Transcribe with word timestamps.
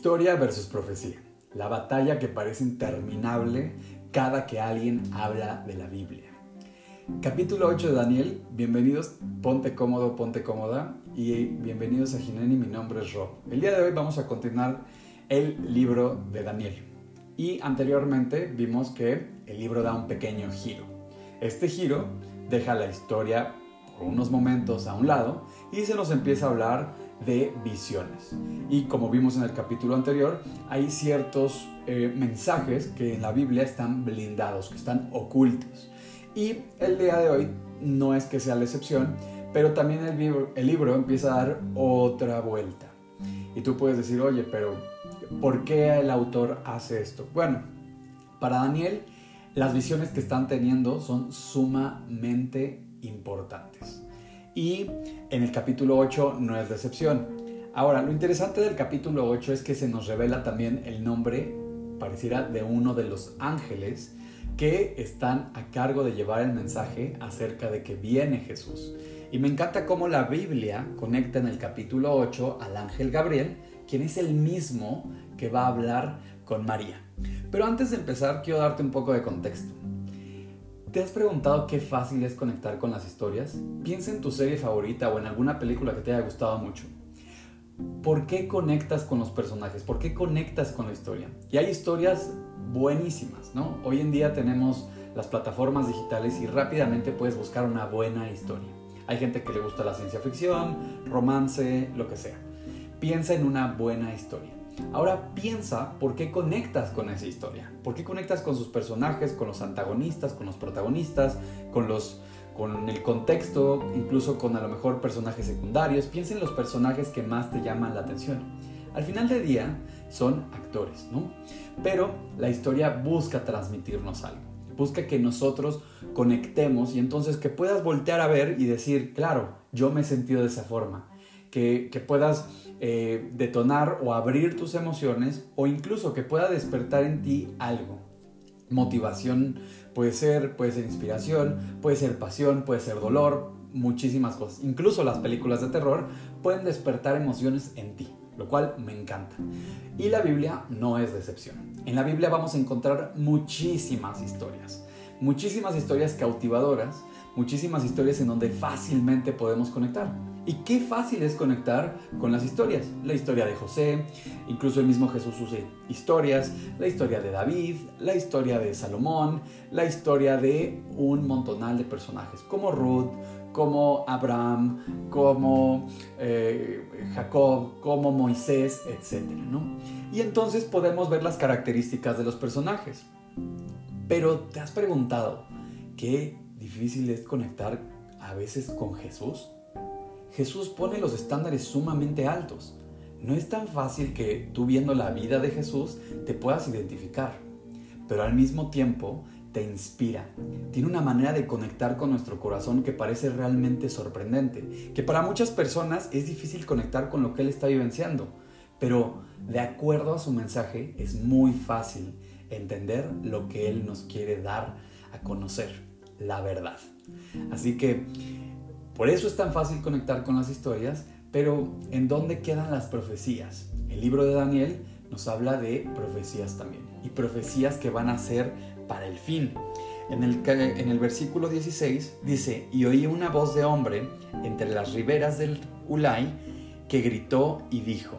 Historia 0.00 0.34
versus 0.36 0.64
profecía. 0.64 1.18
La 1.52 1.68
batalla 1.68 2.18
que 2.18 2.26
parece 2.26 2.64
interminable 2.64 3.74
cada 4.12 4.46
que 4.46 4.58
alguien 4.58 5.02
habla 5.12 5.62
de 5.66 5.74
la 5.74 5.88
Biblia. 5.88 6.30
Capítulo 7.20 7.66
8 7.66 7.88
de 7.88 7.92
Daniel. 7.92 8.42
Bienvenidos, 8.50 9.16
ponte 9.42 9.74
cómodo, 9.74 10.16
ponte 10.16 10.42
cómoda 10.42 10.96
y 11.14 11.44
bienvenidos 11.44 12.14
a 12.14 12.18
Gineni. 12.18 12.56
Mi 12.56 12.66
nombre 12.68 13.02
es 13.02 13.12
Rob. 13.12 13.28
El 13.50 13.60
día 13.60 13.76
de 13.76 13.82
hoy 13.82 13.92
vamos 13.92 14.16
a 14.16 14.26
continuar 14.26 14.86
el 15.28 15.70
libro 15.74 16.18
de 16.32 16.44
Daniel. 16.44 16.82
Y 17.36 17.60
anteriormente 17.60 18.46
vimos 18.46 18.88
que 18.92 19.28
el 19.44 19.58
libro 19.58 19.82
da 19.82 19.92
un 19.92 20.06
pequeño 20.06 20.50
giro. 20.50 20.86
Este 21.42 21.68
giro 21.68 22.06
deja 22.48 22.74
la 22.74 22.86
historia 22.86 23.52
por 23.98 24.08
unos 24.08 24.30
momentos 24.30 24.86
a 24.86 24.94
un 24.94 25.06
lado 25.06 25.44
y 25.70 25.82
se 25.82 25.94
nos 25.94 26.10
empieza 26.10 26.46
a 26.46 26.50
hablar 26.52 27.09
de 27.26 27.52
visiones. 27.64 28.34
Y 28.68 28.84
como 28.84 29.10
vimos 29.10 29.36
en 29.36 29.42
el 29.42 29.52
capítulo 29.52 29.94
anterior, 29.94 30.42
hay 30.68 30.90
ciertos 30.90 31.68
eh, 31.86 32.12
mensajes 32.14 32.88
que 32.88 33.14
en 33.14 33.22
la 33.22 33.32
Biblia 33.32 33.62
están 33.62 34.04
blindados, 34.04 34.68
que 34.68 34.76
están 34.76 35.10
ocultos. 35.12 35.90
Y 36.34 36.58
el 36.78 36.98
día 36.98 37.18
de 37.18 37.30
hoy 37.30 37.48
no 37.80 38.14
es 38.14 38.24
que 38.24 38.40
sea 38.40 38.54
la 38.54 38.64
excepción, 38.64 39.16
pero 39.52 39.72
también 39.72 40.04
el 40.06 40.18
libro, 40.18 40.52
el 40.54 40.66
libro 40.66 40.94
empieza 40.94 41.34
a 41.34 41.44
dar 41.44 41.60
otra 41.74 42.40
vuelta. 42.40 42.86
Y 43.54 43.62
tú 43.62 43.76
puedes 43.76 43.96
decir, 43.96 44.20
oye, 44.20 44.44
pero 44.44 44.76
¿por 45.40 45.64
qué 45.64 45.98
el 45.98 46.10
autor 46.10 46.60
hace 46.64 47.02
esto? 47.02 47.26
Bueno, 47.34 47.62
para 48.38 48.58
Daniel, 48.58 49.02
las 49.54 49.74
visiones 49.74 50.10
que 50.10 50.20
están 50.20 50.46
teniendo 50.46 51.00
son 51.00 51.32
sumamente 51.32 52.84
importantes. 53.02 54.02
Y 54.60 54.90
en 55.30 55.42
el 55.42 55.52
capítulo 55.52 55.96
8 55.96 56.36
no 56.38 56.54
es 56.60 56.68
decepción. 56.68 57.28
Ahora, 57.72 58.02
lo 58.02 58.12
interesante 58.12 58.60
del 58.60 58.76
capítulo 58.76 59.26
8 59.26 59.54
es 59.54 59.62
que 59.62 59.74
se 59.74 59.88
nos 59.88 60.06
revela 60.06 60.42
también 60.42 60.82
el 60.84 61.02
nombre, 61.02 61.56
pareciera, 61.98 62.42
de 62.42 62.62
uno 62.62 62.92
de 62.92 63.04
los 63.04 63.34
ángeles 63.38 64.14
que 64.58 64.96
están 64.98 65.50
a 65.54 65.70
cargo 65.72 66.04
de 66.04 66.12
llevar 66.12 66.42
el 66.42 66.52
mensaje 66.52 67.16
acerca 67.20 67.70
de 67.70 67.82
que 67.82 67.94
viene 67.94 68.40
Jesús. 68.40 68.96
Y 69.32 69.38
me 69.38 69.48
encanta 69.48 69.86
cómo 69.86 70.08
la 70.08 70.24
Biblia 70.24 70.86
conecta 70.98 71.38
en 71.38 71.46
el 71.46 71.56
capítulo 71.56 72.12
8 72.12 72.58
al 72.60 72.76
ángel 72.76 73.10
Gabriel, 73.10 73.56
quien 73.88 74.02
es 74.02 74.18
el 74.18 74.34
mismo 74.34 75.10
que 75.38 75.48
va 75.48 75.62
a 75.62 75.68
hablar 75.68 76.18
con 76.44 76.66
María. 76.66 77.00
Pero 77.50 77.64
antes 77.64 77.92
de 77.92 77.96
empezar, 77.96 78.42
quiero 78.42 78.58
darte 78.58 78.82
un 78.82 78.90
poco 78.90 79.14
de 79.14 79.22
contexto. 79.22 79.79
¿Te 80.92 81.00
has 81.00 81.10
preguntado 81.10 81.68
qué 81.68 81.78
fácil 81.78 82.24
es 82.24 82.34
conectar 82.34 82.78
con 82.78 82.90
las 82.90 83.06
historias? 83.06 83.56
Piensa 83.84 84.10
en 84.10 84.20
tu 84.20 84.32
serie 84.32 84.56
favorita 84.56 85.08
o 85.08 85.20
en 85.20 85.26
alguna 85.26 85.60
película 85.60 85.94
que 85.94 86.00
te 86.00 86.12
haya 86.12 86.24
gustado 86.24 86.58
mucho. 86.58 86.82
¿Por 88.02 88.26
qué 88.26 88.48
conectas 88.48 89.04
con 89.04 89.20
los 89.20 89.30
personajes? 89.30 89.84
¿Por 89.84 90.00
qué 90.00 90.12
conectas 90.14 90.72
con 90.72 90.86
la 90.86 90.92
historia? 90.92 91.28
Y 91.48 91.58
hay 91.58 91.66
historias 91.66 92.32
buenísimas, 92.72 93.54
¿no? 93.54 93.78
Hoy 93.84 94.00
en 94.00 94.10
día 94.10 94.32
tenemos 94.32 94.88
las 95.14 95.28
plataformas 95.28 95.86
digitales 95.86 96.40
y 96.40 96.48
rápidamente 96.48 97.12
puedes 97.12 97.36
buscar 97.36 97.66
una 97.66 97.86
buena 97.86 98.28
historia. 98.28 98.68
Hay 99.06 99.18
gente 99.18 99.44
que 99.44 99.52
le 99.52 99.60
gusta 99.60 99.84
la 99.84 99.94
ciencia 99.94 100.18
ficción, 100.18 100.76
romance, 101.06 101.88
lo 101.94 102.08
que 102.08 102.16
sea. 102.16 102.36
Piensa 102.98 103.34
en 103.34 103.46
una 103.46 103.74
buena 103.74 104.12
historia. 104.12 104.59
Ahora 104.92 105.34
piensa 105.34 105.98
por 105.98 106.14
qué 106.14 106.30
conectas 106.30 106.90
con 106.90 107.10
esa 107.10 107.26
historia, 107.26 107.72
por 107.82 107.94
qué 107.94 108.04
conectas 108.04 108.42
con 108.42 108.56
sus 108.56 108.68
personajes, 108.68 109.32
con 109.32 109.48
los 109.48 109.62
antagonistas, 109.62 110.32
con 110.32 110.46
los 110.46 110.56
protagonistas, 110.56 111.38
con 111.72 111.88
los 111.88 112.20
con 112.56 112.90
el 112.90 113.02
contexto, 113.02 113.90
incluso 113.94 114.36
con 114.36 114.54
a 114.54 114.60
lo 114.60 114.68
mejor 114.68 115.00
personajes 115.00 115.46
secundarios. 115.46 116.06
Piensa 116.06 116.34
en 116.34 116.40
los 116.40 116.50
personajes 116.50 117.08
que 117.08 117.22
más 117.22 117.50
te 117.50 117.62
llaman 117.62 117.94
la 117.94 118.00
atención. 118.00 118.42
Al 118.92 119.04
final 119.04 119.28
del 119.28 119.46
día 119.46 119.78
son 120.10 120.44
actores, 120.52 121.08
¿no? 121.10 121.32
Pero 121.82 122.10
la 122.36 122.50
historia 122.50 122.90
busca 122.90 123.44
transmitirnos 123.44 124.24
algo. 124.24 124.42
Busca 124.76 125.06
que 125.06 125.18
nosotros 125.18 125.82
conectemos 126.12 126.94
y 126.94 126.98
entonces 126.98 127.36
que 127.36 127.48
puedas 127.48 127.84
voltear 127.84 128.20
a 128.20 128.26
ver 128.26 128.56
y 128.60 128.66
decir, 128.66 129.14
claro, 129.14 129.54
yo 129.72 129.90
me 129.90 130.00
he 130.00 130.04
sentido 130.04 130.40
de 130.40 130.48
esa 130.48 130.64
forma. 130.64 131.08
Que, 131.50 131.88
que 131.90 131.98
puedas 131.98 132.46
eh, 132.82 133.30
detonar 133.34 133.98
o 134.02 134.14
abrir 134.14 134.56
tus 134.56 134.74
emociones 134.74 135.44
o 135.56 135.66
incluso 135.66 136.14
que 136.14 136.22
pueda 136.22 136.48
despertar 136.48 137.04
en 137.04 137.22
ti 137.22 137.48
algo. 137.58 137.98
Motivación 138.70 139.60
puede 139.94 140.12
ser, 140.12 140.56
puede 140.56 140.72
ser 140.72 140.84
inspiración, 140.84 141.78
puede 141.82 141.96
ser 141.96 142.18
pasión, 142.18 142.62
puede 142.64 142.80
ser 142.80 143.00
dolor, 143.00 143.52
muchísimas 143.72 144.36
cosas. 144.36 144.64
Incluso 144.64 145.04
las 145.04 145.18
películas 145.18 145.60
de 145.60 145.68
terror 145.68 146.08
pueden 146.42 146.64
despertar 146.64 147.16
emociones 147.16 147.72
en 147.76 147.96
ti, 147.96 148.08
lo 148.38 148.48
cual 148.48 148.74
me 148.78 148.98
encanta. 148.98 149.36
Y 149.98 150.08
la 150.08 150.22
Biblia 150.22 150.64
no 150.70 150.98
es 150.98 151.12
decepción. 151.12 151.56
En 151.86 151.96
la 151.96 152.02
Biblia 152.02 152.28
vamos 152.28 152.54
a 152.54 152.58
encontrar 152.58 153.12
muchísimas 153.16 154.22
historias, 154.22 154.84
muchísimas 155.20 155.76
historias 155.76 156.14
cautivadoras, 156.14 157.02
muchísimas 157.36 157.84
historias 157.84 158.20
en 158.20 158.28
donde 158.28 158.50
fácilmente 158.50 159.32
podemos 159.32 159.70
conectar. 159.70 160.30
Y 160.46 160.54
qué 160.64 160.80
fácil 160.80 161.22
es 161.22 161.34
conectar 161.34 161.98
con 162.18 162.32
las 162.32 162.44
historias. 162.44 162.86
La 163.04 163.12
historia 163.12 163.44
de 163.44 163.54
José, 163.54 164.04
incluso 164.48 164.80
el 164.80 164.86
mismo 164.86 165.08
Jesús 165.08 165.34
usa 165.40 165.58
historias, 165.88 166.52
la 166.78 166.86
historia 166.86 167.20
de 167.20 167.30
David, 167.30 167.76
la 167.98 168.16
historia 168.16 168.58
de 168.58 168.74
Salomón, 168.74 169.42
la 169.70 169.84
historia 169.84 170.38
de 170.38 170.82
un 170.96 171.26
montonal 171.26 171.76
de 171.76 171.84
personajes, 171.84 172.40
como 172.40 172.72
Ruth, 172.72 173.10
como 173.52 174.04
Abraham, 174.08 175.08
como 175.10 175.88
eh, 176.18 177.10
Jacob, 177.14 177.80
como 177.80 178.10
Moisés, 178.10 178.80
etc. 178.88 179.22
Y 180.12 180.20
entonces 180.20 180.64
podemos 180.64 181.10
ver 181.10 181.22
las 181.22 181.36
características 181.36 182.16
de 182.16 182.24
los 182.24 182.36
personajes. 182.36 183.04
Pero 184.08 184.40
¿te 184.40 184.58
has 184.60 184.70
preguntado 184.70 185.44
qué 185.96 186.38
difícil 186.60 187.10
es 187.10 187.22
conectar 187.22 187.80
a 188.20 188.34
veces 188.34 188.66
con 188.70 188.94
Jesús? 188.94 189.48
Jesús 190.32 190.68
pone 190.68 190.98
los 190.98 191.12
estándares 191.14 191.64
sumamente 191.64 192.28
altos. 192.28 192.74
No 193.20 193.34
es 193.34 193.48
tan 193.48 193.66
fácil 193.66 194.14
que 194.14 194.48
tú 194.52 194.66
viendo 194.66 194.94
la 194.94 195.10
vida 195.10 195.40
de 195.40 195.50
Jesús 195.50 195.98
te 196.24 196.34
puedas 196.34 196.68
identificar, 196.68 197.38
pero 198.06 198.22
al 198.22 198.34
mismo 198.34 198.70
tiempo 198.70 199.24
te 199.52 199.62
inspira. 199.62 200.30
Tiene 200.70 200.88
una 200.88 201.00
manera 201.00 201.32
de 201.32 201.46
conectar 201.46 201.96
con 201.96 202.10
nuestro 202.10 202.38
corazón 202.38 202.82
que 202.82 202.92
parece 202.92 203.30
realmente 203.30 203.88
sorprendente, 203.88 204.92
que 204.94 205.02
para 205.02 205.22
muchas 205.22 205.50
personas 205.50 206.08
es 206.12 206.26
difícil 206.26 206.66
conectar 206.66 207.08
con 207.08 207.22
lo 207.22 207.34
que 207.34 207.42
Él 207.42 207.48
está 207.48 207.66
vivenciando, 207.66 208.28
pero 208.78 209.22
de 209.48 209.60
acuerdo 209.60 210.14
a 210.14 210.18
su 210.18 210.32
mensaje 210.32 210.94
es 210.98 211.14
muy 211.16 211.52
fácil 211.52 212.14
entender 212.48 213.10
lo 213.24 213.48
que 213.48 213.68
Él 213.68 213.84
nos 213.84 214.02
quiere 214.02 214.40
dar 214.40 214.76
a 215.12 215.20
conocer, 215.20 215.89
la 216.20 216.40
verdad. 216.40 216.78
Así 217.50 217.76
que 217.76 218.06
por 218.94 219.08
eso 219.08 219.26
es 219.26 219.36
tan 219.36 219.52
fácil 219.52 219.80
conectar 219.80 220.22
con 220.22 220.36
las 220.36 220.50
historias, 220.50 221.06
pero 221.32 221.72
¿en 221.90 222.06
dónde 222.06 222.40
quedan 222.40 222.70
las 222.70 222.86
profecías? 222.86 223.70
El 223.88 224.00
libro 224.00 224.24
de 224.24 224.34
Daniel 224.34 224.84
nos 225.10 225.26
habla 225.26 225.60
de 225.60 225.88
profecías 225.94 226.56
también, 226.56 226.82
y 227.02 227.08
profecías 227.08 227.78
que 227.78 227.90
van 227.90 228.08
a 228.08 228.18
ser 228.18 228.52
para 228.86 229.06
el 229.06 229.18
fin. 229.18 229.54
En 230.10 230.22
el, 230.22 230.40
en 230.46 230.88
el 230.88 230.98
versículo 230.98 231.48
16 231.48 232.18
dice, 232.24 232.68
y 232.72 232.84
oí 232.84 233.06
una 233.06 233.28
voz 233.28 233.54
de 233.54 233.64
hombre 233.64 234.08
entre 234.44 234.70
las 234.70 234.92
riberas 234.92 235.38
del 235.38 235.60
Ulay 235.88 236.32
que 236.88 237.00
gritó 237.00 237.62
y 237.70 237.80
dijo, 237.80 238.18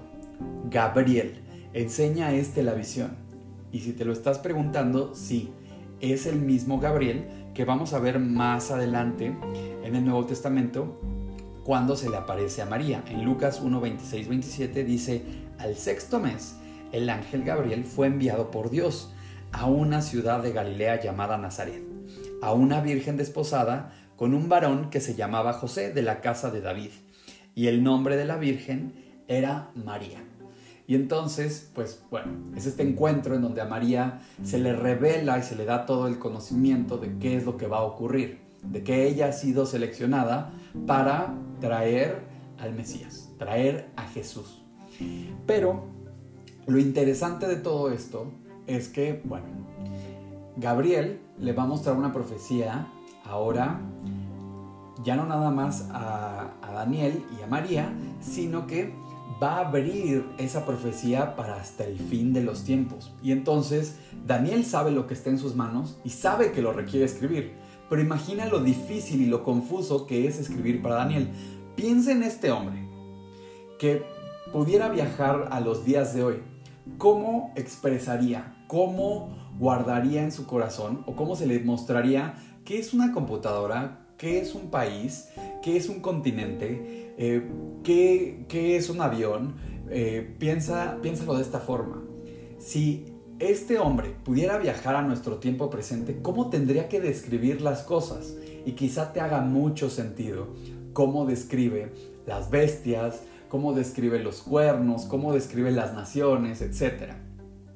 Gabriel, 0.70 1.42
enseña 1.74 2.28
a 2.28 2.34
este 2.34 2.64
la 2.64 2.74
visión. 2.74 3.12
Y 3.72 3.80
si 3.80 3.94
te 3.94 4.06
lo 4.06 4.14
estás 4.14 4.40
preguntando, 4.40 5.14
sí, 5.16 5.52
es 6.00 6.26
el 6.26 6.38
mismo 6.38 6.80
Gabriel 6.80 7.26
que 7.54 7.66
vamos 7.66 7.94
a 7.94 8.00
ver 8.00 8.20
más 8.20 8.72
adelante 8.72 9.36
en 9.84 9.96
el 9.96 10.06
Nuevo 10.06 10.26
Testamento 10.26 11.00
cuando 11.64 11.96
se 11.96 12.10
le 12.10 12.18
aparece 12.18 12.62
a 12.62 12.66
María. 12.66 13.04
En 13.08 13.24
Lucas 13.26 13.62
1, 13.62 13.80
26, 13.80 14.28
27 14.28 14.84
dice, 14.84 15.22
al 15.60 15.76
sexto 15.76 16.20
mes, 16.20 16.56
el 16.92 17.10
ángel 17.10 17.44
Gabriel 17.44 17.86
fue 17.86 18.08
enviado 18.08 18.52
por 18.52 18.70
Dios 18.70 19.12
a 19.52 19.66
una 19.66 20.02
ciudad 20.02 20.42
de 20.42 20.54
Galilea 20.54 21.02
llamada 21.02 21.38
Nazaret, 21.38 21.84
a 22.42 22.54
una 22.54 22.82
virgen 22.82 23.18
desposada 23.18 23.94
con 24.16 24.34
un 24.34 24.50
varón 24.50 24.90
que 24.90 25.02
se 25.02 25.16
llamaba 25.16 25.54
José 25.54 25.92
de 25.92 26.02
la 26.02 26.22
casa 26.22 26.52
de 26.52 26.62
David, 26.62 26.92
y 27.54 27.68
el 27.68 27.84
nombre 27.84 28.16
de 28.18 28.26
la 28.26 28.38
virgen 28.38 28.94
era 29.28 29.72
María. 29.76 30.24
Y 30.88 30.96
entonces, 30.96 31.72
pues 31.74 32.04
bueno, 32.10 32.32
es 32.56 32.66
este 32.66 32.84
encuentro 32.84 33.36
en 33.36 33.42
donde 33.42 33.62
a 33.62 33.66
María 33.66 34.22
se 34.44 34.60
le 34.60 34.74
revela 34.74 35.38
y 35.40 35.44
se 35.44 35.56
le 35.56 35.66
da 35.66 35.86
todo 35.86 36.08
el 36.08 36.20
conocimiento 36.20 36.98
de 36.98 37.18
qué 37.18 37.38
es 37.38 37.46
lo 37.46 37.58
que 37.58 37.68
va 37.68 37.78
a 37.78 37.84
ocurrir, 37.84 38.40
de 38.64 38.84
que 38.84 39.08
ella 39.08 39.28
ha 39.28 39.32
sido 39.32 39.66
seleccionada 39.66 40.54
para 40.88 41.34
traer 41.60 42.20
al 42.58 42.74
Mesías, 42.74 43.30
traer 43.38 43.90
a 43.96 44.04
Jesús. 44.04 44.64
Pero 45.46 45.86
lo 46.68 46.78
interesante 46.78 47.48
de 47.48 47.56
todo 47.56 47.92
esto 47.92 48.32
es 48.68 48.90
que, 48.90 49.22
bueno, 49.24 49.46
Gabriel 50.58 51.20
le 51.40 51.54
va 51.54 51.64
a 51.64 51.68
mostrar 51.68 51.96
una 51.96 52.12
profecía 52.12 52.88
ahora 53.24 53.80
ya 55.04 55.16
no 55.16 55.26
nada 55.26 55.50
más 55.50 55.90
a, 55.92 56.52
a 56.62 56.72
Daniel 56.72 57.24
y 57.38 57.42
a 57.42 57.48
María, 57.48 57.92
sino 58.20 58.68
que 58.68 58.94
va 59.42 59.58
a 59.58 59.68
abrir 59.68 60.26
esa 60.38 60.66
profecía 60.66 61.36
para 61.36 61.56
hasta 61.56 61.84
el 61.84 61.98
fin 61.98 62.34
de 62.34 62.42
los 62.42 62.64
tiempos. 62.64 63.14
Y 63.22 63.32
entonces 63.32 63.98
Daniel 64.26 64.66
sabe 64.66 64.92
lo 64.92 65.08
que 65.08 65.14
está 65.14 65.30
en 65.30 65.38
sus 65.38 65.56
manos 65.56 65.98
y 66.04 66.10
sabe 66.10 66.52
que 66.52 66.62
lo 66.62 66.74
requiere 66.74 67.06
escribir. 67.06 67.54
Pero 67.90 68.02
imagina 68.02 68.46
lo 68.46 68.64
difícil 68.64 69.22
y 69.22 69.26
lo 69.26 69.44
confuso 69.44 70.08
que 70.08 70.28
es 70.28 70.40
escribir 70.40 70.82
para 70.82 70.96
Daniel. 70.96 71.30
Piensa 71.76 72.12
en 72.12 72.24
este 72.24 72.52
hombre 72.52 72.88
que 73.78 74.04
pudiera 74.52 74.90
viajar 74.90 75.50
a 75.52 75.60
los 75.60 75.86
días 75.86 76.14
de 76.14 76.24
hoy. 76.24 76.44
¿Cómo 76.98 77.52
expresaría? 77.56 78.66
¿Cómo 78.68 79.36
guardaría 79.60 80.24
en 80.24 80.32
su 80.32 80.46
corazón? 80.46 81.04
¿O 81.06 81.16
cómo 81.16 81.36
se 81.36 81.46
le 81.46 81.60
mostraría 81.60 82.36
qué 82.66 82.80
es 82.80 82.94
una 82.94 83.12
computadora? 83.12 84.01
¿Qué 84.22 84.40
es 84.40 84.54
un 84.54 84.70
país? 84.70 85.30
¿Qué 85.64 85.78
es 85.78 85.90
un 85.90 86.00
continente? 86.00 87.16
Eh, 87.18 87.42
¿qué, 87.84 88.78
es 88.78 88.92
un 88.92 89.02
avión? 89.02 89.56
Eh, 89.90 90.36
piensa, 90.38 91.00
piénsalo 91.02 91.34
de 91.34 91.42
esta 91.42 91.60
forma. 91.60 92.04
Si 92.60 93.08
este 93.40 93.80
hombre 93.80 94.14
pudiera 94.24 94.60
viajar 94.60 94.96
a 94.96 95.02
nuestro 95.02 95.38
tiempo 95.38 95.72
presente, 95.72 96.20
¿cómo 96.22 96.52
tendría 96.52 96.88
que 96.88 97.02
describir 97.02 97.62
las 97.62 97.82
cosas? 97.82 98.36
Y 98.64 98.74
quizá 98.74 99.12
te 99.12 99.22
haga 99.22 99.42
mucho 99.42 99.90
sentido 99.90 100.50
cómo 100.94 101.26
describe 101.26 101.92
las 102.28 102.52
bestias, 102.52 103.24
cómo 103.50 103.74
describe 103.74 104.20
los 104.20 104.44
cuernos, 104.44 105.06
cómo 105.06 105.34
describe 105.34 105.72
las 105.72 105.96
naciones, 105.96 106.62
etc. 106.62 107.14